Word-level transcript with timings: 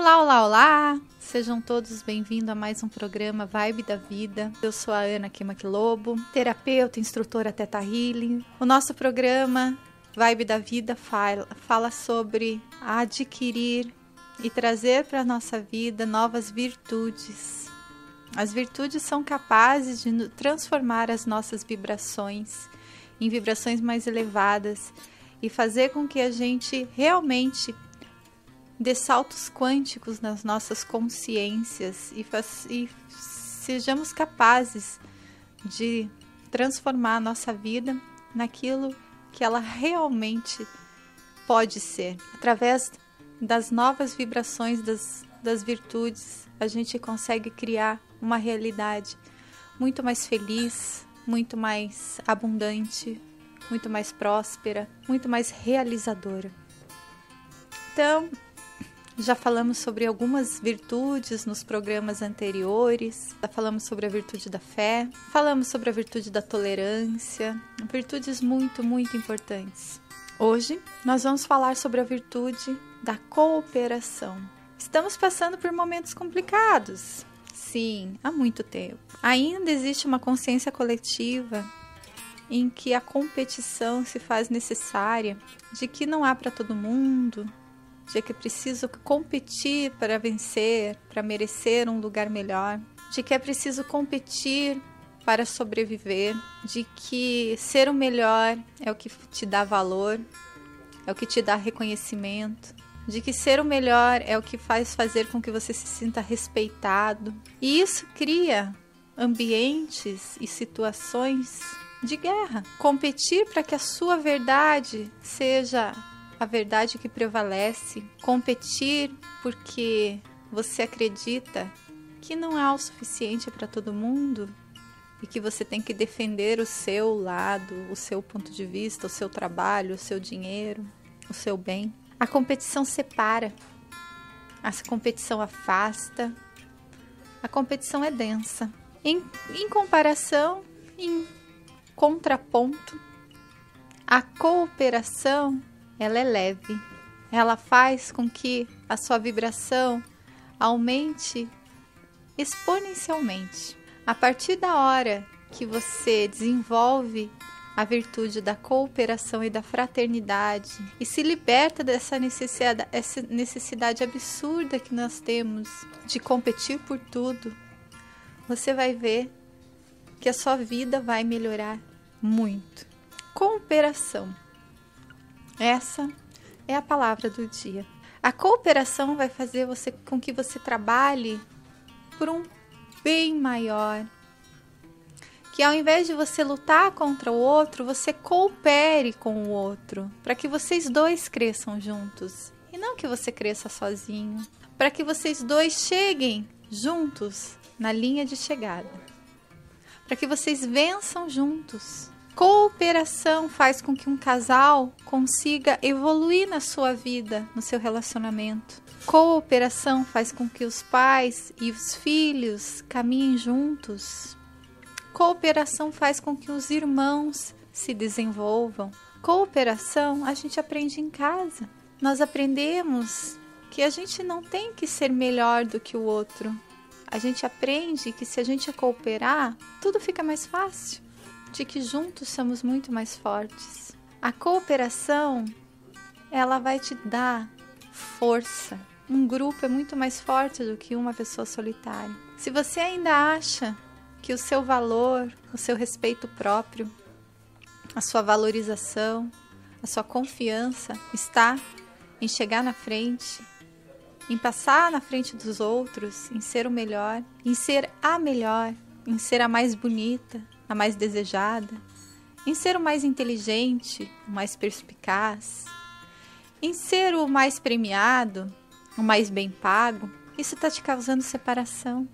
Olá, 0.00 0.22
olá, 0.22 0.46
olá! 0.46 1.00
Sejam 1.18 1.60
todos 1.60 2.02
bem-vindos 2.02 2.50
a 2.50 2.54
mais 2.54 2.84
um 2.84 2.88
programa 2.88 3.46
Vibe 3.46 3.82
da 3.82 3.96
Vida. 3.96 4.52
Eu 4.62 4.70
sou 4.70 4.94
a 4.94 5.00
Ana 5.00 5.28
Kimak 5.28 5.66
Lobo, 5.66 6.14
terapeuta, 6.32 7.00
instrutora 7.00 7.50
Teta 7.50 7.82
Healing. 7.82 8.44
O 8.60 8.64
nosso 8.64 8.94
programa 8.94 9.76
Vibe 10.14 10.44
da 10.44 10.56
Vida 10.56 10.94
fala, 10.94 11.48
fala 11.66 11.90
sobre 11.90 12.62
adquirir 12.80 13.92
e 14.40 14.48
trazer 14.48 15.04
para 15.04 15.22
a 15.22 15.24
nossa 15.24 15.60
vida 15.60 16.06
novas 16.06 16.48
virtudes. 16.48 17.66
As 18.36 18.52
virtudes 18.52 19.02
são 19.02 19.24
capazes 19.24 20.04
de 20.04 20.28
transformar 20.28 21.10
as 21.10 21.26
nossas 21.26 21.64
vibrações 21.64 22.68
em 23.20 23.28
vibrações 23.28 23.80
mais 23.80 24.06
elevadas 24.06 24.94
e 25.42 25.48
fazer 25.48 25.88
com 25.88 26.06
que 26.06 26.20
a 26.20 26.30
gente 26.30 26.86
realmente 26.94 27.74
dê 28.78 28.94
saltos 28.94 29.50
quânticos 29.50 30.20
nas 30.20 30.44
nossas 30.44 30.84
consciências 30.84 32.12
e, 32.12 32.24
e 32.70 32.88
sejamos 33.08 34.12
capazes 34.12 35.00
de 35.64 36.08
transformar 36.50 37.16
a 37.16 37.20
nossa 37.20 37.52
vida 37.52 37.96
naquilo 38.34 38.94
que 39.32 39.42
ela 39.42 39.58
realmente 39.58 40.66
pode 41.46 41.80
ser. 41.80 42.16
Através 42.34 42.92
das 43.40 43.70
novas 43.70 44.14
vibrações 44.14 44.82
das, 44.82 45.24
das 45.42 45.62
virtudes, 45.62 46.46
a 46.60 46.66
gente 46.66 46.98
consegue 46.98 47.50
criar 47.50 48.00
uma 48.20 48.36
realidade 48.36 49.16
muito 49.78 50.02
mais 50.02 50.26
feliz, 50.26 51.06
muito 51.26 51.56
mais 51.56 52.20
abundante, 52.26 53.20
muito 53.70 53.88
mais 53.88 54.12
próspera, 54.12 54.88
muito 55.08 55.28
mais 55.28 55.50
realizadora. 55.50 56.50
Então, 57.92 58.28
já 59.18 59.34
falamos 59.34 59.78
sobre 59.78 60.06
algumas 60.06 60.60
virtudes 60.60 61.44
nos 61.44 61.64
programas 61.64 62.22
anteriores, 62.22 63.34
já 63.42 63.48
falamos 63.48 63.82
sobre 63.82 64.06
a 64.06 64.08
virtude 64.08 64.48
da 64.48 64.60
fé, 64.60 65.08
falamos 65.32 65.66
sobre 65.66 65.90
a 65.90 65.92
virtude 65.92 66.30
da 66.30 66.40
tolerância, 66.40 67.60
virtudes 67.90 68.40
muito, 68.40 68.82
muito 68.84 69.16
importantes. 69.16 70.00
Hoje 70.38 70.80
nós 71.04 71.24
vamos 71.24 71.44
falar 71.44 71.76
sobre 71.76 72.00
a 72.00 72.04
virtude 72.04 72.78
da 73.02 73.16
cooperação. 73.28 74.40
Estamos 74.78 75.16
passando 75.16 75.58
por 75.58 75.72
momentos 75.72 76.14
complicados. 76.14 77.26
Sim, 77.52 78.16
há 78.22 78.30
muito 78.30 78.62
tempo. 78.62 78.98
Ainda 79.20 79.68
existe 79.68 80.06
uma 80.06 80.20
consciência 80.20 80.70
coletiva 80.70 81.64
em 82.48 82.70
que 82.70 82.94
a 82.94 83.00
competição 83.00 84.06
se 84.06 84.20
faz 84.20 84.48
necessária, 84.48 85.36
de 85.72 85.88
que 85.88 86.06
não 86.06 86.24
há 86.24 86.34
para 86.36 86.52
todo 86.52 86.74
mundo, 86.74 87.52
de 88.12 88.22
que 88.22 88.32
preciso 88.32 88.88
competir 89.04 89.90
para 89.92 90.18
vencer, 90.18 90.96
para 91.08 91.22
merecer 91.22 91.88
um 91.88 92.00
lugar 92.00 92.30
melhor, 92.30 92.80
de 93.12 93.22
que 93.22 93.34
é 93.34 93.38
preciso 93.38 93.84
competir 93.84 94.80
para 95.24 95.44
sobreviver, 95.44 96.34
de 96.64 96.84
que 96.96 97.54
ser 97.58 97.88
o 97.88 97.94
melhor 97.94 98.56
é 98.80 98.90
o 98.90 98.94
que 98.94 99.10
te 99.30 99.44
dá 99.44 99.62
valor, 99.62 100.18
é 101.06 101.12
o 101.12 101.14
que 101.14 101.26
te 101.26 101.42
dá 101.42 101.54
reconhecimento, 101.54 102.74
de 103.06 103.20
que 103.20 103.32
ser 103.32 103.60
o 103.60 103.64
melhor 103.64 104.22
é 104.24 104.36
o 104.36 104.42
que 104.42 104.58
faz 104.58 104.94
fazer 104.94 105.28
com 105.28 105.40
que 105.40 105.50
você 105.50 105.72
se 105.72 105.86
sinta 105.86 106.20
respeitado. 106.20 107.34
E 107.60 107.80
isso 107.80 108.06
cria 108.14 108.74
ambientes 109.16 110.36
e 110.40 110.46
situações 110.46 111.60
de 112.02 112.16
guerra. 112.16 112.62
Competir 112.78 113.46
para 113.46 113.62
que 113.62 113.74
a 113.74 113.78
sua 113.78 114.16
verdade 114.16 115.10
seja 115.22 115.92
a 116.38 116.46
verdade 116.46 116.98
que 116.98 117.08
prevalece, 117.08 118.02
competir 118.22 119.10
porque 119.42 120.20
você 120.50 120.82
acredita 120.82 121.70
que 122.20 122.36
não 122.36 122.56
há 122.56 122.72
o 122.72 122.78
suficiente 122.78 123.50
para 123.50 123.66
todo 123.66 123.92
mundo 123.92 124.48
e 125.22 125.26
que 125.26 125.40
você 125.40 125.64
tem 125.64 125.82
que 125.82 125.92
defender 125.92 126.60
o 126.60 126.66
seu 126.66 127.14
lado, 127.14 127.74
o 127.90 127.96
seu 127.96 128.22
ponto 128.22 128.52
de 128.52 128.64
vista, 128.64 129.06
o 129.06 129.10
seu 129.10 129.28
trabalho, 129.28 129.94
o 129.94 129.98
seu 129.98 130.20
dinheiro, 130.20 130.86
o 131.28 131.34
seu 131.34 131.56
bem. 131.56 131.92
A 132.20 132.26
competição 132.26 132.84
separa, 132.84 133.52
a 134.62 134.70
competição 134.88 135.40
afasta, 135.40 136.32
a 137.42 137.48
competição 137.48 138.04
é 138.04 138.10
densa. 138.10 138.72
Em, 139.04 139.22
em 139.50 139.68
comparação, 139.68 140.62
em 140.96 141.26
contraponto, 141.96 143.00
a 144.06 144.22
cooperação 144.22 145.60
ela 145.98 146.18
é 146.18 146.24
leve. 146.24 146.78
Ela 147.30 147.56
faz 147.56 148.10
com 148.10 148.28
que 148.28 148.66
a 148.88 148.96
sua 148.96 149.18
vibração 149.18 150.02
aumente 150.58 151.48
exponencialmente. 152.36 153.76
A 154.06 154.14
partir 154.14 154.56
da 154.56 154.74
hora 154.74 155.26
que 155.50 155.66
você 155.66 156.28
desenvolve 156.28 157.30
a 157.76 157.84
virtude 157.84 158.40
da 158.40 158.56
cooperação 158.56 159.44
e 159.44 159.48
da 159.50 159.62
fraternidade 159.62 160.72
e 160.98 161.06
se 161.06 161.22
liberta 161.22 161.84
dessa 161.84 162.18
necessidade, 162.18 162.88
essa 162.90 163.22
necessidade 163.22 164.02
absurda 164.02 164.80
que 164.80 164.94
nós 164.94 165.20
temos 165.20 165.68
de 166.06 166.18
competir 166.18 166.80
por 166.80 166.98
tudo, 166.98 167.54
você 168.48 168.74
vai 168.74 168.94
ver 168.94 169.30
que 170.18 170.28
a 170.28 170.32
sua 170.32 170.56
vida 170.56 171.00
vai 171.00 171.22
melhorar 171.22 171.78
muito. 172.20 172.86
Cooperação. 173.32 174.34
Essa 175.58 176.08
é 176.66 176.74
a 176.74 176.82
palavra 176.82 177.28
do 177.28 177.46
dia. 177.48 177.84
A 178.22 178.32
cooperação 178.32 179.16
vai 179.16 179.28
fazer 179.28 179.66
você 179.66 179.90
com 179.92 180.20
que 180.20 180.32
você 180.32 180.58
trabalhe 180.58 181.40
por 182.16 182.28
um 182.28 182.42
bem 183.02 183.34
maior. 183.34 184.04
Que 185.54 185.62
ao 185.62 185.74
invés 185.74 186.06
de 186.06 186.14
você 186.14 186.44
lutar 186.44 186.92
contra 186.92 187.32
o 187.32 187.36
outro, 187.36 187.84
você 187.84 188.12
coopere 188.12 189.12
com 189.12 189.44
o 189.44 189.48
outro, 189.48 190.10
para 190.22 190.34
que 190.34 190.46
vocês 190.46 190.88
dois 190.88 191.28
cresçam 191.28 191.80
juntos 191.80 192.52
e 192.72 192.78
não 192.78 192.94
que 192.94 193.08
você 193.08 193.32
cresça 193.32 193.68
sozinho, 193.68 194.46
para 194.76 194.90
que 194.90 195.02
vocês 195.02 195.42
dois 195.42 195.72
cheguem 195.72 196.48
juntos 196.70 197.56
na 197.78 197.90
linha 197.90 198.24
de 198.24 198.36
chegada. 198.36 198.90
Para 200.06 200.16
que 200.16 200.26
vocês 200.26 200.64
vençam 200.64 201.28
juntos 201.28 202.10
Cooperação 202.38 203.48
faz 203.48 203.82
com 203.82 203.96
que 203.96 204.08
um 204.08 204.16
casal 204.16 204.92
consiga 205.04 205.76
evoluir 205.82 206.48
na 206.48 206.60
sua 206.60 206.94
vida, 206.94 207.48
no 207.52 207.60
seu 207.60 207.80
relacionamento. 207.80 208.80
Cooperação 209.04 210.04
faz 210.04 210.30
com 210.30 210.48
que 210.48 210.64
os 210.64 210.80
pais 210.80 211.52
e 211.60 211.72
os 211.72 211.96
filhos 211.96 212.80
caminhem 212.88 213.36
juntos. 213.36 214.36
Cooperação 215.12 215.90
faz 215.90 216.20
com 216.20 216.36
que 216.36 216.52
os 216.52 216.70
irmãos 216.70 217.56
se 217.72 217.92
desenvolvam. 217.92 218.92
Cooperação 219.20 220.24
a 220.24 220.32
gente 220.32 220.60
aprende 220.60 221.00
em 221.00 221.10
casa. 221.10 221.68
Nós 222.00 222.20
aprendemos 222.20 223.36
que 223.68 223.82
a 223.82 223.90
gente 223.90 224.22
não 224.22 224.44
tem 224.44 224.72
que 224.72 224.86
ser 224.86 225.10
melhor 225.10 225.64
do 225.64 225.80
que 225.80 225.96
o 225.96 226.02
outro. 226.02 226.54
A 227.04 227.18
gente 227.18 227.44
aprende 227.44 228.12
que 228.12 228.24
se 228.24 228.38
a 228.38 228.44
gente 228.44 228.72
cooperar, 228.72 229.56
tudo 229.82 229.98
fica 229.98 230.22
mais 230.22 230.46
fácil 230.46 231.07
de 231.52 231.64
que 231.64 231.80
juntos 231.80 232.28
somos 232.28 232.62
muito 232.62 232.92
mais 232.92 233.16
fortes. 233.16 233.96
A 234.20 234.32
cooperação, 234.32 235.44
ela 236.30 236.58
vai 236.58 236.78
te 236.78 236.94
dar 236.94 237.48
força. 237.92 238.78
Um 239.08 239.26
grupo 239.26 239.64
é 239.64 239.68
muito 239.68 239.96
mais 239.96 240.20
forte 240.20 240.64
do 240.64 240.76
que 240.76 240.94
uma 240.94 241.14
pessoa 241.14 241.46
solitária. 241.46 242.14
Se 242.36 242.50
você 242.50 242.80
ainda 242.80 243.32
acha 243.32 243.76
que 244.20 244.32
o 244.32 244.38
seu 244.38 244.62
valor, 244.62 245.32
o 245.52 245.58
seu 245.58 245.76
respeito 245.76 246.28
próprio, 246.28 246.90
a 247.94 248.00
sua 248.00 248.22
valorização, 248.22 249.30
a 249.82 249.86
sua 249.86 250.04
confiança 250.04 250.92
está 251.14 251.58
em 252.20 252.28
chegar 252.28 252.62
na 252.62 252.72
frente, 252.72 253.40
em 254.28 254.36
passar 254.36 254.90
na 254.90 255.00
frente 255.00 255.36
dos 255.36 255.60
outros, 255.60 256.30
em 256.30 256.40
ser 256.40 256.66
o 256.66 256.70
melhor, 256.70 257.22
em 257.44 257.54
ser 257.54 257.88
a 258.02 258.18
melhor, 258.18 258.74
em 259.06 259.18
ser 259.18 259.40
a 259.40 259.48
mais 259.48 259.74
bonita, 259.74 260.42
a 260.68 260.74
mais 260.74 260.94
desejada, 260.94 261.74
em 262.46 262.54
ser 262.54 262.76
o 262.76 262.80
mais 262.80 263.04
inteligente, 263.04 264.10
o 264.26 264.30
mais 264.30 264.56
perspicaz, 264.56 265.64
em 266.60 266.72
ser 266.72 267.14
o 267.14 267.28
mais 267.28 267.58
premiado, 267.58 268.52
o 268.96 269.02
mais 269.02 269.30
bem 269.30 269.50
pago, 269.50 270.10
isso 270.36 270.54
está 270.54 270.70
te 270.70 270.82
causando 270.82 271.22
separação, 271.22 272.08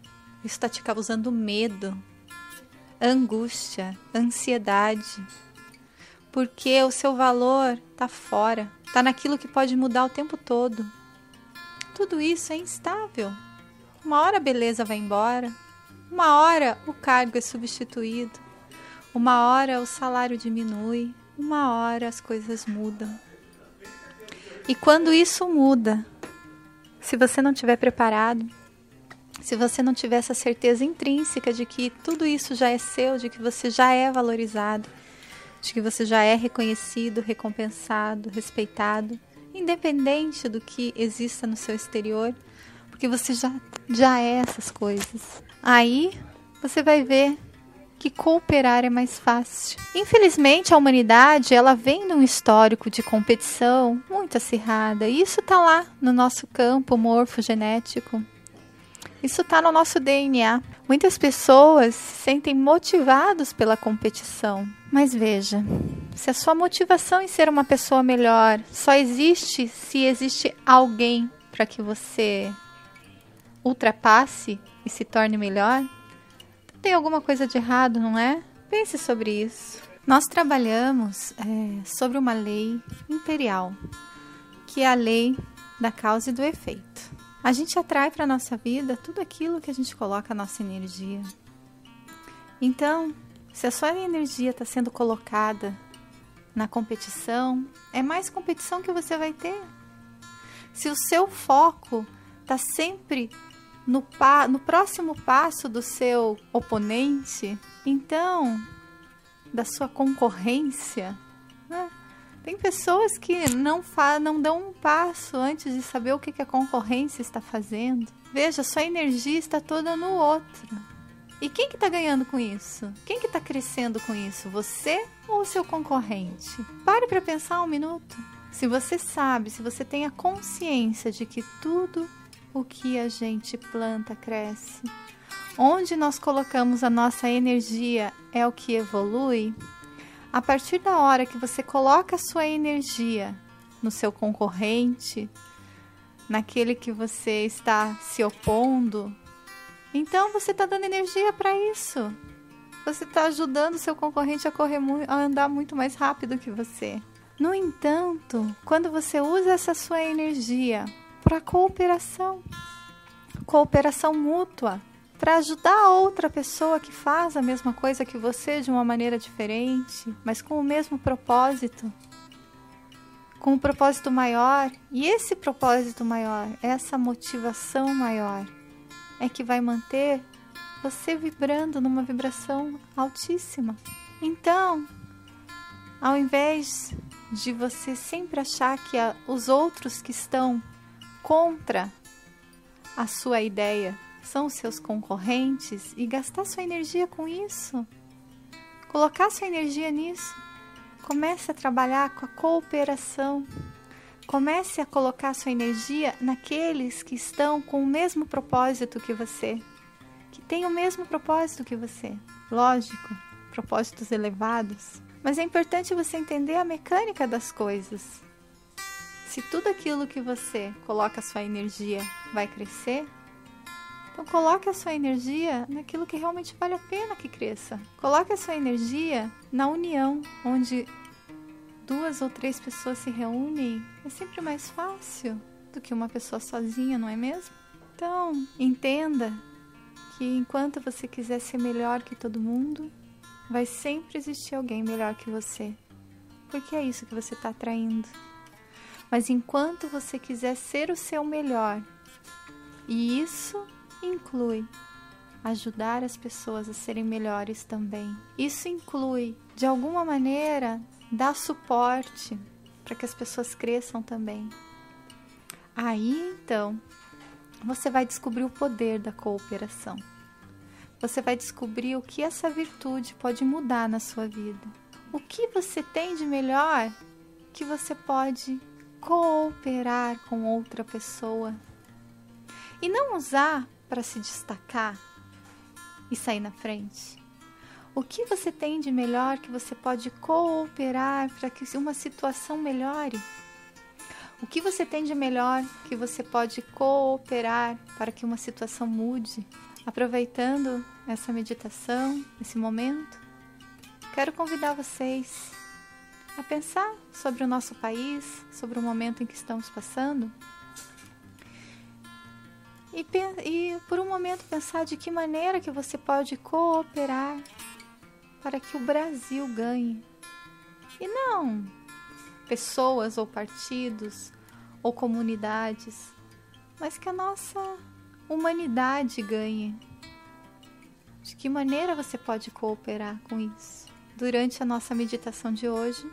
isso 0.44 0.54
está 0.54 0.68
te 0.68 0.82
causando 0.82 1.32
medo, 1.32 1.96
angústia, 3.00 3.96
ansiedade, 4.14 5.26
porque 6.32 6.82
o 6.82 6.90
seu 6.90 7.14
valor 7.14 7.80
está 7.92 8.08
fora, 8.08 8.70
está 8.86 9.02
naquilo 9.02 9.38
que 9.38 9.46
pode 9.46 9.76
mudar 9.76 10.04
o 10.04 10.10
tempo 10.10 10.36
todo. 10.36 10.84
Tudo 11.94 12.20
isso 12.20 12.52
é 12.52 12.56
instável. 12.56 13.30
Uma 14.04 14.20
hora 14.20 14.38
a 14.38 14.40
beleza 14.40 14.84
vai 14.84 14.96
embora, 14.96 15.52
uma 16.10 16.40
hora 16.40 16.76
o 16.86 16.92
cargo 16.92 17.38
é 17.38 17.40
substituído, 17.40 18.43
uma 19.14 19.48
hora 19.48 19.80
o 19.80 19.86
salário 19.86 20.36
diminui, 20.36 21.14
uma 21.38 21.72
hora 21.72 22.08
as 22.08 22.20
coisas 22.20 22.66
mudam. 22.66 23.08
E 24.66 24.74
quando 24.74 25.12
isso 25.12 25.48
muda, 25.48 26.04
se 27.00 27.16
você 27.16 27.40
não 27.40 27.52
estiver 27.52 27.76
preparado, 27.76 28.44
se 29.40 29.54
você 29.54 29.82
não 29.82 29.94
tiver 29.94 30.16
essa 30.16 30.34
certeza 30.34 30.84
intrínseca 30.84 31.52
de 31.52 31.64
que 31.64 31.90
tudo 32.02 32.26
isso 32.26 32.54
já 32.54 32.70
é 32.70 32.78
seu, 32.78 33.18
de 33.18 33.28
que 33.28 33.40
você 33.40 33.70
já 33.70 33.92
é 33.92 34.10
valorizado, 34.10 34.88
de 35.60 35.72
que 35.72 35.80
você 35.80 36.04
já 36.04 36.22
é 36.22 36.34
reconhecido, 36.34 37.20
recompensado, 37.20 38.30
respeitado, 38.30 39.18
independente 39.54 40.48
do 40.48 40.60
que 40.60 40.92
exista 40.96 41.46
no 41.46 41.56
seu 41.56 41.74
exterior, 41.74 42.34
porque 42.90 43.06
você 43.06 43.34
já, 43.34 43.52
já 43.88 44.18
é 44.18 44.36
essas 44.36 44.70
coisas. 44.70 45.42
Aí 45.62 46.10
você 46.62 46.82
vai 46.82 47.04
ver 47.04 47.38
que 47.98 48.10
cooperar 48.10 48.84
é 48.84 48.90
mais 48.90 49.18
fácil. 49.18 49.78
Infelizmente, 49.94 50.74
a 50.74 50.76
humanidade 50.76 51.54
ela 51.54 51.74
vem 51.74 52.06
de 52.06 52.12
um 52.12 52.22
histórico 52.22 52.90
de 52.90 53.02
competição 53.02 54.02
muito 54.10 54.36
acirrada. 54.36 55.08
E 55.08 55.20
isso 55.20 55.40
está 55.40 55.60
lá 55.60 55.86
no 56.00 56.12
nosso 56.12 56.46
campo 56.46 56.96
morfogenético. 56.96 58.22
Isso 59.22 59.40
está 59.40 59.62
no 59.62 59.72
nosso 59.72 59.98
DNA. 59.98 60.62
Muitas 60.86 61.16
pessoas 61.16 61.94
se 61.94 62.24
sentem 62.24 62.54
motivados 62.54 63.54
pela 63.54 63.74
competição. 63.74 64.68
Mas 64.92 65.14
veja, 65.14 65.64
se 66.14 66.28
a 66.28 66.34
sua 66.34 66.54
motivação 66.54 67.22
em 67.22 67.28
ser 67.28 67.48
uma 67.48 67.64
pessoa 67.64 68.02
melhor 68.02 68.60
só 68.70 68.92
existe 68.92 69.66
se 69.66 70.04
existe 70.04 70.54
alguém 70.66 71.30
para 71.50 71.64
que 71.64 71.80
você 71.80 72.52
ultrapasse 73.64 74.60
e 74.84 74.90
se 74.90 75.04
torne 75.04 75.38
melhor, 75.38 75.82
tem 76.84 76.92
alguma 76.92 77.18
coisa 77.18 77.46
de 77.46 77.56
errado, 77.56 77.98
não 77.98 78.18
é? 78.18 78.42
Pense 78.68 78.98
sobre 78.98 79.42
isso. 79.42 79.80
Nós 80.06 80.24
trabalhamos 80.24 81.32
é, 81.38 81.82
sobre 81.82 82.18
uma 82.18 82.34
lei 82.34 82.78
imperial, 83.08 83.72
que 84.66 84.82
é 84.82 84.86
a 84.86 84.92
lei 84.92 85.34
da 85.80 85.90
causa 85.90 86.28
e 86.28 86.32
do 86.34 86.42
efeito. 86.42 87.10
A 87.42 87.52
gente 87.52 87.78
atrai 87.78 88.10
para 88.10 88.24
a 88.24 88.26
nossa 88.26 88.54
vida 88.58 88.98
tudo 88.98 89.22
aquilo 89.22 89.62
que 89.62 89.70
a 89.70 89.74
gente 89.74 89.96
coloca 89.96 90.34
a 90.34 90.36
nossa 90.36 90.62
energia. 90.62 91.22
Então, 92.60 93.14
se 93.50 93.66
a 93.66 93.70
sua 93.70 93.96
energia 93.98 94.50
está 94.50 94.66
sendo 94.66 94.90
colocada 94.90 95.74
na 96.54 96.68
competição, 96.68 97.66
é 97.94 98.02
mais 98.02 98.28
competição 98.28 98.82
que 98.82 98.92
você 98.92 99.16
vai 99.16 99.32
ter. 99.32 99.58
Se 100.74 100.90
o 100.90 100.94
seu 100.94 101.28
foco 101.28 102.06
está 102.42 102.58
sempre 102.58 103.30
no, 103.86 104.02
pa 104.02 104.48
no 104.48 104.58
próximo 104.58 105.14
passo 105.22 105.68
do 105.68 105.82
seu 105.82 106.38
oponente, 106.52 107.58
então, 107.84 108.60
da 109.52 109.64
sua 109.64 109.88
concorrência. 109.88 111.16
Né? 111.68 111.90
Tem 112.42 112.56
pessoas 112.58 113.16
que 113.16 113.54
não, 113.54 113.82
não 114.20 114.40
dão 114.40 114.68
um 114.68 114.72
passo 114.72 115.36
antes 115.36 115.72
de 115.72 115.82
saber 115.82 116.12
o 116.12 116.18
que, 116.18 116.32
que 116.32 116.42
a 116.42 116.46
concorrência 116.46 117.22
está 117.22 117.40
fazendo. 117.40 118.10
Veja, 118.32 118.62
sua 118.62 118.82
energia 118.82 119.38
está 119.38 119.60
toda 119.60 119.96
no 119.96 120.10
outro. 120.10 120.78
E 121.40 121.48
quem 121.48 121.68
que 121.68 121.76
está 121.76 121.88
ganhando 121.88 122.24
com 122.24 122.38
isso? 122.38 122.92
Quem 123.04 123.18
que 123.18 123.26
está 123.26 123.40
crescendo 123.40 124.00
com 124.00 124.14
isso? 124.14 124.48
Você 124.50 125.06
ou 125.26 125.40
o 125.40 125.44
seu 125.44 125.64
concorrente? 125.64 126.62
Pare 126.84 127.06
para 127.06 127.20
pensar 127.20 127.62
um 127.62 127.66
minuto. 127.66 128.16
Se 128.52 128.66
você 128.66 128.98
sabe, 128.98 129.50
se 129.50 129.62
você 129.62 129.84
tem 129.84 130.06
a 130.06 130.10
consciência 130.10 131.10
de 131.10 131.26
que 131.26 131.42
tudo 131.60 132.08
o 132.54 132.64
que 132.64 132.98
a 132.98 133.08
gente 133.08 133.58
planta 133.58 134.14
cresce. 134.14 134.80
Onde 135.58 135.96
nós 135.96 136.18
colocamos 136.18 136.84
a 136.84 136.88
nossa 136.88 137.28
energia 137.28 138.12
é 138.32 138.46
o 138.46 138.52
que 138.52 138.74
evolui. 138.74 139.52
A 140.32 140.40
partir 140.40 140.78
da 140.78 140.98
hora 140.98 141.26
que 141.26 141.36
você 141.36 141.62
coloca 141.62 142.14
a 142.14 142.18
sua 142.18 142.46
energia 142.46 143.34
no 143.82 143.90
seu 143.90 144.10
concorrente, 144.12 145.28
naquele 146.28 146.74
que 146.74 146.92
você 146.92 147.44
está 147.44 147.94
se 147.96 148.22
opondo, 148.22 149.14
então 149.92 150.32
você 150.32 150.52
está 150.52 150.64
dando 150.64 150.84
energia 150.84 151.32
para 151.32 151.56
isso. 151.70 152.12
Você 152.84 153.04
está 153.04 153.24
ajudando 153.24 153.74
o 153.74 153.78
seu 153.78 153.96
concorrente 153.96 154.46
a 154.46 154.52
correr 154.52 154.78
a 155.08 155.16
andar 155.16 155.48
muito 155.48 155.74
mais 155.74 155.94
rápido 155.94 156.38
que 156.38 156.50
você. 156.50 157.00
No 157.38 157.52
entanto, 157.52 158.54
quando 158.64 158.90
você 158.90 159.20
usa 159.20 159.52
essa 159.52 159.74
sua 159.74 160.02
energia 160.02 160.84
para 161.34 161.40
cooperação, 161.40 162.44
cooperação 163.44 164.14
mútua, 164.14 164.80
para 165.18 165.38
ajudar 165.38 165.88
outra 165.88 166.30
pessoa 166.30 166.78
que 166.78 166.92
faz 166.92 167.36
a 167.36 167.42
mesma 167.42 167.72
coisa 167.72 168.04
que 168.04 168.16
você 168.16 168.60
de 168.60 168.70
uma 168.70 168.84
maneira 168.84 169.18
diferente, 169.18 170.14
mas 170.24 170.40
com 170.40 170.60
o 170.60 170.62
mesmo 170.62 170.96
propósito, 170.96 171.92
com 173.40 173.54
um 173.54 173.58
propósito 173.58 174.12
maior. 174.12 174.70
E 174.92 175.08
esse 175.08 175.34
propósito 175.34 176.04
maior, 176.04 176.46
essa 176.62 176.96
motivação 176.96 177.92
maior, 177.92 178.46
é 179.18 179.28
que 179.28 179.42
vai 179.42 179.60
manter 179.60 180.22
você 180.84 181.16
vibrando 181.16 181.80
numa 181.80 182.04
vibração 182.04 182.78
altíssima. 182.96 183.74
Então, 184.22 184.86
ao 186.00 186.16
invés 186.16 186.94
de 187.32 187.52
você 187.52 187.96
sempre 187.96 188.38
achar 188.38 188.78
que 188.78 188.96
os 189.26 189.48
outros 189.48 190.00
que 190.00 190.12
estão 190.12 190.62
contra 191.24 191.90
a 192.94 193.06
sua 193.06 193.40
ideia 193.40 193.98
são 194.22 194.46
os 194.46 194.52
seus 194.52 194.78
concorrentes 194.78 195.94
e 195.96 196.06
gastar 196.06 196.44
sua 196.44 196.62
energia 196.62 197.06
com 197.06 197.26
isso. 197.26 197.84
Colocar 198.88 199.30
sua 199.30 199.48
energia 199.48 199.90
nisso. 199.90 200.34
Comece 201.02 201.50
a 201.50 201.54
trabalhar 201.54 202.14
com 202.14 202.26
a 202.26 202.28
cooperação. 202.28 203.46
Comece 204.26 204.80
a 204.80 204.86
colocar 204.86 205.34
sua 205.34 205.50
energia 205.50 206.14
naqueles 206.20 207.02
que 207.02 207.14
estão 207.14 207.60
com 207.60 207.82
o 207.82 207.86
mesmo 207.86 208.26
propósito 208.26 209.00
que 209.00 209.12
você, 209.12 209.58
que 210.30 210.40
têm 210.42 210.64
o 210.64 210.70
mesmo 210.70 211.04
propósito 211.06 211.64
que 211.64 211.76
você. 211.76 212.16
Lógico, 212.50 213.14
propósitos 213.50 214.12
elevados. 214.12 215.02
Mas 215.22 215.38
é 215.38 215.42
importante 215.42 215.94
você 215.94 216.18
entender 216.18 216.56
a 216.56 216.64
mecânica 216.64 217.26
das 217.26 217.50
coisas 217.50 218.23
se 219.34 219.42
tudo 219.42 219.68
aquilo 219.68 220.06
que 220.06 220.20
você 220.20 220.72
coloca 220.86 221.18
a 221.18 221.22
sua 221.22 221.42
energia 221.42 222.00
vai 222.32 222.46
crescer, 222.46 223.04
então 224.12 224.24
coloque 224.24 224.68
a 224.68 224.72
sua 224.72 224.94
energia 224.94 225.66
naquilo 225.68 226.06
que 226.06 226.16
realmente 226.16 226.54
vale 226.54 226.74
a 226.74 226.78
pena 226.78 227.16
que 227.16 227.28
cresça. 227.28 227.80
Coloque 227.96 228.32
a 228.32 228.36
sua 228.36 228.54
energia 228.54 229.28
na 229.50 229.66
união, 229.66 230.22
onde 230.44 230.86
duas 231.84 232.22
ou 232.22 232.30
três 232.30 232.60
pessoas 232.60 232.98
se 232.98 233.10
reúnem, 233.10 233.84
é 234.04 234.08
sempre 234.08 234.40
mais 234.40 234.70
fácil 234.70 235.42
do 235.72 235.80
que 235.80 235.92
uma 235.92 236.08
pessoa 236.08 236.38
sozinha, 236.38 236.96
não 236.96 237.08
é 237.08 237.16
mesmo? 237.16 237.52
Então, 237.96 238.46
entenda 238.56 239.32
que 240.16 240.24
enquanto 240.24 240.80
você 240.80 241.08
quiser 241.08 241.40
ser 241.40 241.58
melhor 241.58 242.04
que 242.04 242.14
todo 242.14 242.38
mundo, 242.38 242.88
vai 243.50 243.66
sempre 243.66 244.16
existir 244.16 244.54
alguém 244.54 244.84
melhor 244.84 245.16
que 245.16 245.28
você. 245.28 245.74
Porque 246.52 246.76
é 246.76 246.84
isso 246.84 247.04
que 247.04 247.16
você 247.16 247.34
está 247.34 247.48
atraindo. 247.48 248.06
Mas 249.14 249.30
enquanto 249.30 249.86
você 249.86 250.18
quiser 250.18 250.56
ser 250.56 250.90
o 250.90 250.96
seu 250.96 251.22
melhor, 251.22 251.80
e 252.88 253.20
isso 253.20 253.64
inclui 254.02 254.66
ajudar 255.44 256.02
as 256.02 256.16
pessoas 256.16 256.68
a 256.68 256.72
serem 256.72 257.04
melhores 257.04 257.62
também. 257.62 258.12
Isso 258.36 258.66
inclui, 258.66 259.36
de 259.54 259.66
alguma 259.66 260.04
maneira, 260.04 260.80
dar 261.12 261.36
suporte 261.36 262.36
para 262.84 262.96
que 262.96 263.04
as 263.04 263.14
pessoas 263.14 263.54
cresçam 263.54 264.02
também. 264.02 264.50
Aí 265.76 266.34
então, 266.34 266.76
você 267.64 267.88
vai 267.88 268.04
descobrir 268.04 268.42
o 268.42 268.50
poder 268.50 268.98
da 268.98 269.12
cooperação. 269.12 269.94
Você 271.00 271.22
vai 271.22 271.36
descobrir 271.36 271.94
o 271.94 272.02
que 272.02 272.20
essa 272.20 272.50
virtude 272.50 273.14
pode 273.14 273.44
mudar 273.44 273.88
na 273.88 274.00
sua 274.00 274.26
vida. 274.26 274.66
O 275.12 275.20
que 275.20 275.46
você 275.54 275.84
tem 275.84 276.16
de 276.16 276.26
melhor 276.26 276.92
que 277.52 277.64
você 277.64 277.94
pode 277.94 278.60
cooperar 279.04 280.18
com 280.30 280.44
outra 280.44 280.82
pessoa 280.82 281.54
e 282.80 282.88
não 282.88 283.16
usar 283.16 283.68
para 283.88 284.02
se 284.02 284.18
destacar 284.18 284.98
e 286.10 286.16
sair 286.16 286.40
na 286.40 286.50
frente. 286.50 287.22
O 287.94 288.02
que 288.02 288.24
você 288.24 288.50
tem 288.50 288.80
de 288.80 288.90
melhor 288.90 289.38
que 289.38 289.50
você 289.50 289.74
pode 289.74 290.10
cooperar 290.10 291.30
para 291.38 291.50
que 291.50 291.64
uma 291.76 291.94
situação 291.94 292.56
melhore? 292.56 293.20
O 294.42 294.46
que 294.46 294.60
você 294.60 294.84
tem 294.84 295.04
de 295.04 295.14
melhor 295.14 295.62
que 295.86 295.94
você 295.94 296.22
pode 296.22 296.60
cooperar 296.62 297.78
para 297.96 298.10
que 298.10 298.24
uma 298.24 298.36
situação 298.36 298.86
mude? 298.86 299.46
Aproveitando 299.86 300.84
essa 301.06 301.32
meditação, 301.32 302.24
esse 302.40 302.56
momento, 302.56 303.20
quero 304.14 304.32
convidar 304.32 304.72
vocês 304.72 305.63
a 306.36 306.42
pensar 306.42 306.94
sobre 307.12 307.44
o 307.44 307.46
nosso 307.46 307.74
país, 307.74 308.44
sobre 308.52 308.78
o 308.78 308.82
momento 308.82 309.22
em 309.22 309.26
que 309.26 309.34
estamos 309.34 309.70
passando. 309.70 310.30
E, 312.92 313.06
e 313.44 313.80
por 313.88 313.98
um 313.98 314.08
momento 314.08 314.44
pensar 314.44 314.84
de 314.84 314.96
que 314.96 315.10
maneira 315.10 315.60
que 315.60 315.70
você 315.70 315.98
pode 315.98 316.36
cooperar 316.36 317.38
para 318.42 318.60
que 318.60 318.76
o 318.76 318.80
Brasil 318.80 319.48
ganhe. 319.48 320.04
E 321.00 321.08
não 321.08 321.64
pessoas 322.46 323.18
ou 323.18 323.26
partidos 323.26 324.32
ou 324.82 324.92
comunidades, 324.92 326.12
mas 326.78 326.98
que 326.98 327.08
a 327.08 327.12
nossa 327.12 327.60
humanidade 328.28 329.22
ganhe. 329.22 329.74
De 331.22 331.34
que 331.34 331.48
maneira 331.48 331.94
você 331.94 332.18
pode 332.18 332.50
cooperar 332.50 333.18
com 333.22 333.40
isso? 333.40 333.86
Durante 334.14 334.62
a 334.62 334.66
nossa 334.66 334.94
meditação 334.94 335.52
de 335.52 335.68
hoje, 335.68 336.06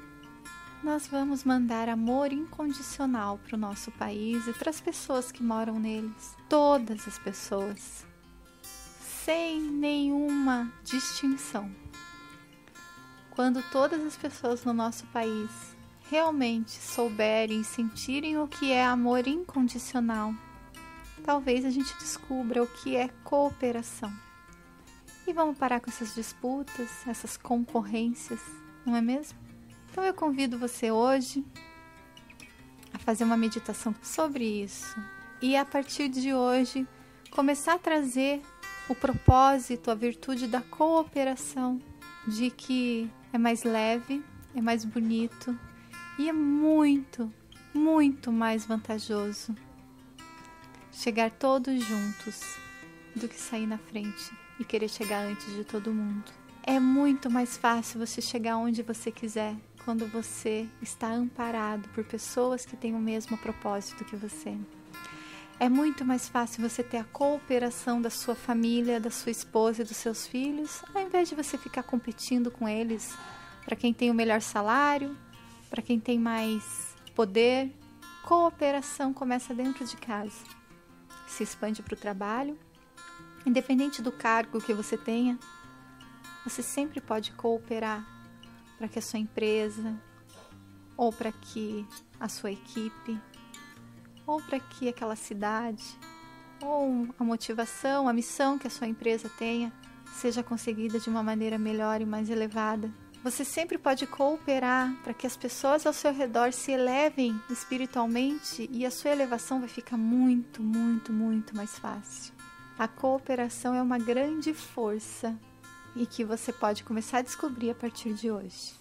nós 0.83 1.05
vamos 1.05 1.43
mandar 1.43 1.87
amor 1.87 2.33
incondicional 2.33 3.37
para 3.37 3.55
o 3.55 3.59
nosso 3.59 3.91
país 3.91 4.47
e 4.47 4.53
para 4.53 4.71
as 4.71 4.81
pessoas 4.81 5.31
que 5.31 5.43
moram 5.43 5.79
neles. 5.79 6.35
Todas 6.49 7.07
as 7.07 7.19
pessoas, 7.19 8.05
sem 9.23 9.61
nenhuma 9.61 10.73
distinção. 10.83 11.69
Quando 13.29 13.61
todas 13.71 14.03
as 14.03 14.17
pessoas 14.17 14.65
no 14.65 14.73
nosso 14.73 15.05
país 15.07 15.49
realmente 16.09 16.71
souberem 16.71 17.61
e 17.61 17.65
sentirem 17.65 18.39
o 18.39 18.47
que 18.47 18.71
é 18.71 18.83
amor 18.83 19.27
incondicional, 19.27 20.33
talvez 21.23 21.63
a 21.63 21.69
gente 21.69 21.93
descubra 21.99 22.63
o 22.63 22.67
que 22.67 22.95
é 22.95 23.07
cooperação. 23.23 24.11
E 25.27 25.31
vamos 25.31 25.57
parar 25.57 25.79
com 25.79 25.91
essas 25.91 26.15
disputas, 26.15 26.89
essas 27.07 27.37
concorrências, 27.37 28.41
não 28.83 28.95
é 28.95 29.01
mesmo? 29.01 29.50
Então 29.91 30.05
eu 30.05 30.13
convido 30.13 30.57
você 30.57 30.89
hoje 30.89 31.45
a 32.93 32.97
fazer 32.97 33.25
uma 33.25 33.35
meditação 33.35 33.93
sobre 34.01 34.45
isso 34.63 34.95
e 35.41 35.57
a 35.57 35.65
partir 35.65 36.07
de 36.07 36.33
hoje 36.33 36.87
começar 37.29 37.73
a 37.73 37.79
trazer 37.79 38.41
o 38.87 38.95
propósito, 38.95 39.91
a 39.91 39.95
virtude 39.95 40.47
da 40.47 40.61
cooperação, 40.61 41.81
de 42.25 42.49
que 42.49 43.11
é 43.33 43.37
mais 43.37 43.63
leve, 43.63 44.23
é 44.55 44.61
mais 44.61 44.85
bonito 44.85 45.57
e 46.17 46.29
é 46.29 46.33
muito, 46.33 47.31
muito 47.73 48.31
mais 48.31 48.65
vantajoso 48.65 49.53
chegar 50.89 51.31
todos 51.31 51.83
juntos 51.83 52.57
do 53.13 53.27
que 53.27 53.39
sair 53.39 53.67
na 53.67 53.77
frente 53.77 54.31
e 54.57 54.63
querer 54.63 54.87
chegar 54.87 55.25
antes 55.25 55.53
de 55.53 55.65
todo 55.65 55.93
mundo. 55.93 56.31
É 56.63 56.79
muito 56.79 57.29
mais 57.29 57.57
fácil 57.57 57.99
você 57.99 58.21
chegar 58.21 58.57
onde 58.57 58.83
você 58.83 59.11
quiser 59.11 59.55
quando 59.83 60.07
você 60.07 60.67
está 60.81 61.11
amparado 61.11 61.89
por 61.89 62.03
pessoas 62.03 62.65
que 62.65 62.77
têm 62.77 62.93
o 62.93 62.99
mesmo 62.99 63.37
propósito 63.37 64.05
que 64.05 64.15
você. 64.15 64.55
É 65.59 65.67
muito 65.67 66.05
mais 66.05 66.27
fácil 66.29 66.67
você 66.67 66.83
ter 66.83 66.97
a 66.97 67.03
cooperação 67.03 68.01
da 68.01 68.09
sua 68.09 68.35
família, 68.35 68.99
da 68.99 69.11
sua 69.11 69.31
esposa 69.31 69.81
e 69.81 69.85
dos 69.85 69.97
seus 69.97 70.25
filhos, 70.27 70.83
ao 70.93 71.01
invés 71.01 71.29
de 71.29 71.35
você 71.35 71.57
ficar 71.57 71.83
competindo 71.83 72.49
com 72.49 72.67
eles 72.67 73.15
para 73.65 73.75
quem 73.75 73.93
tem 73.93 74.09
o 74.09 74.13
melhor 74.13 74.41
salário, 74.41 75.15
para 75.69 75.81
quem 75.81 75.99
tem 75.99 76.19
mais 76.19 76.95
poder. 77.15 77.71
Cooperação 78.23 79.13
começa 79.13 79.53
dentro 79.53 79.85
de 79.85 79.97
casa, 79.97 80.43
se 81.27 81.43
expande 81.43 81.81
para 81.81 81.93
o 81.93 81.97
trabalho. 81.97 82.57
Independente 83.45 84.01
do 84.01 84.11
cargo 84.11 84.61
que 84.61 84.73
você 84.73 84.95
tenha, 84.95 85.39
você 86.43 86.61
sempre 86.61 87.01
pode 87.01 87.31
cooperar 87.31 88.20
para 88.81 88.87
que 88.87 88.97
a 88.97 89.01
sua 89.01 89.19
empresa 89.19 89.95
ou 90.97 91.13
para 91.13 91.31
que 91.31 91.85
a 92.19 92.27
sua 92.27 92.51
equipe 92.51 93.15
ou 94.25 94.41
para 94.41 94.59
que 94.59 94.89
aquela 94.89 95.15
cidade, 95.15 95.83
ou 96.59 97.07
a 97.19 97.23
motivação, 97.23 98.09
a 98.09 98.13
missão 98.13 98.57
que 98.57 98.65
a 98.65 98.71
sua 98.71 98.87
empresa 98.87 99.29
tenha, 99.37 99.71
seja 100.13 100.41
conseguida 100.41 100.99
de 100.99 101.11
uma 101.11 101.21
maneira 101.21 101.59
melhor 101.59 102.01
e 102.01 102.07
mais 102.07 102.27
elevada. 102.27 102.91
Você 103.23 103.45
sempre 103.45 103.77
pode 103.77 104.07
cooperar 104.07 104.91
para 105.03 105.13
que 105.13 105.27
as 105.27 105.37
pessoas 105.37 105.85
ao 105.85 105.93
seu 105.93 106.11
redor 106.11 106.51
se 106.51 106.71
elevem 106.71 107.39
espiritualmente 107.51 108.67
e 108.71 108.83
a 108.83 108.89
sua 108.89 109.11
elevação 109.11 109.59
vai 109.59 109.69
ficar 109.69 109.97
muito, 109.97 110.63
muito, 110.63 111.13
muito 111.13 111.55
mais 111.55 111.77
fácil. 111.77 112.33
A 112.79 112.87
cooperação 112.87 113.75
é 113.75 113.81
uma 113.81 113.99
grande 113.99 114.55
força 114.55 115.37
e 115.95 116.05
que 116.05 116.23
você 116.23 116.53
pode 116.53 116.83
começar 116.83 117.19
a 117.19 117.21
descobrir 117.21 117.71
a 117.71 117.75
partir 117.75 118.13
de 118.13 118.31
hoje. 118.31 118.73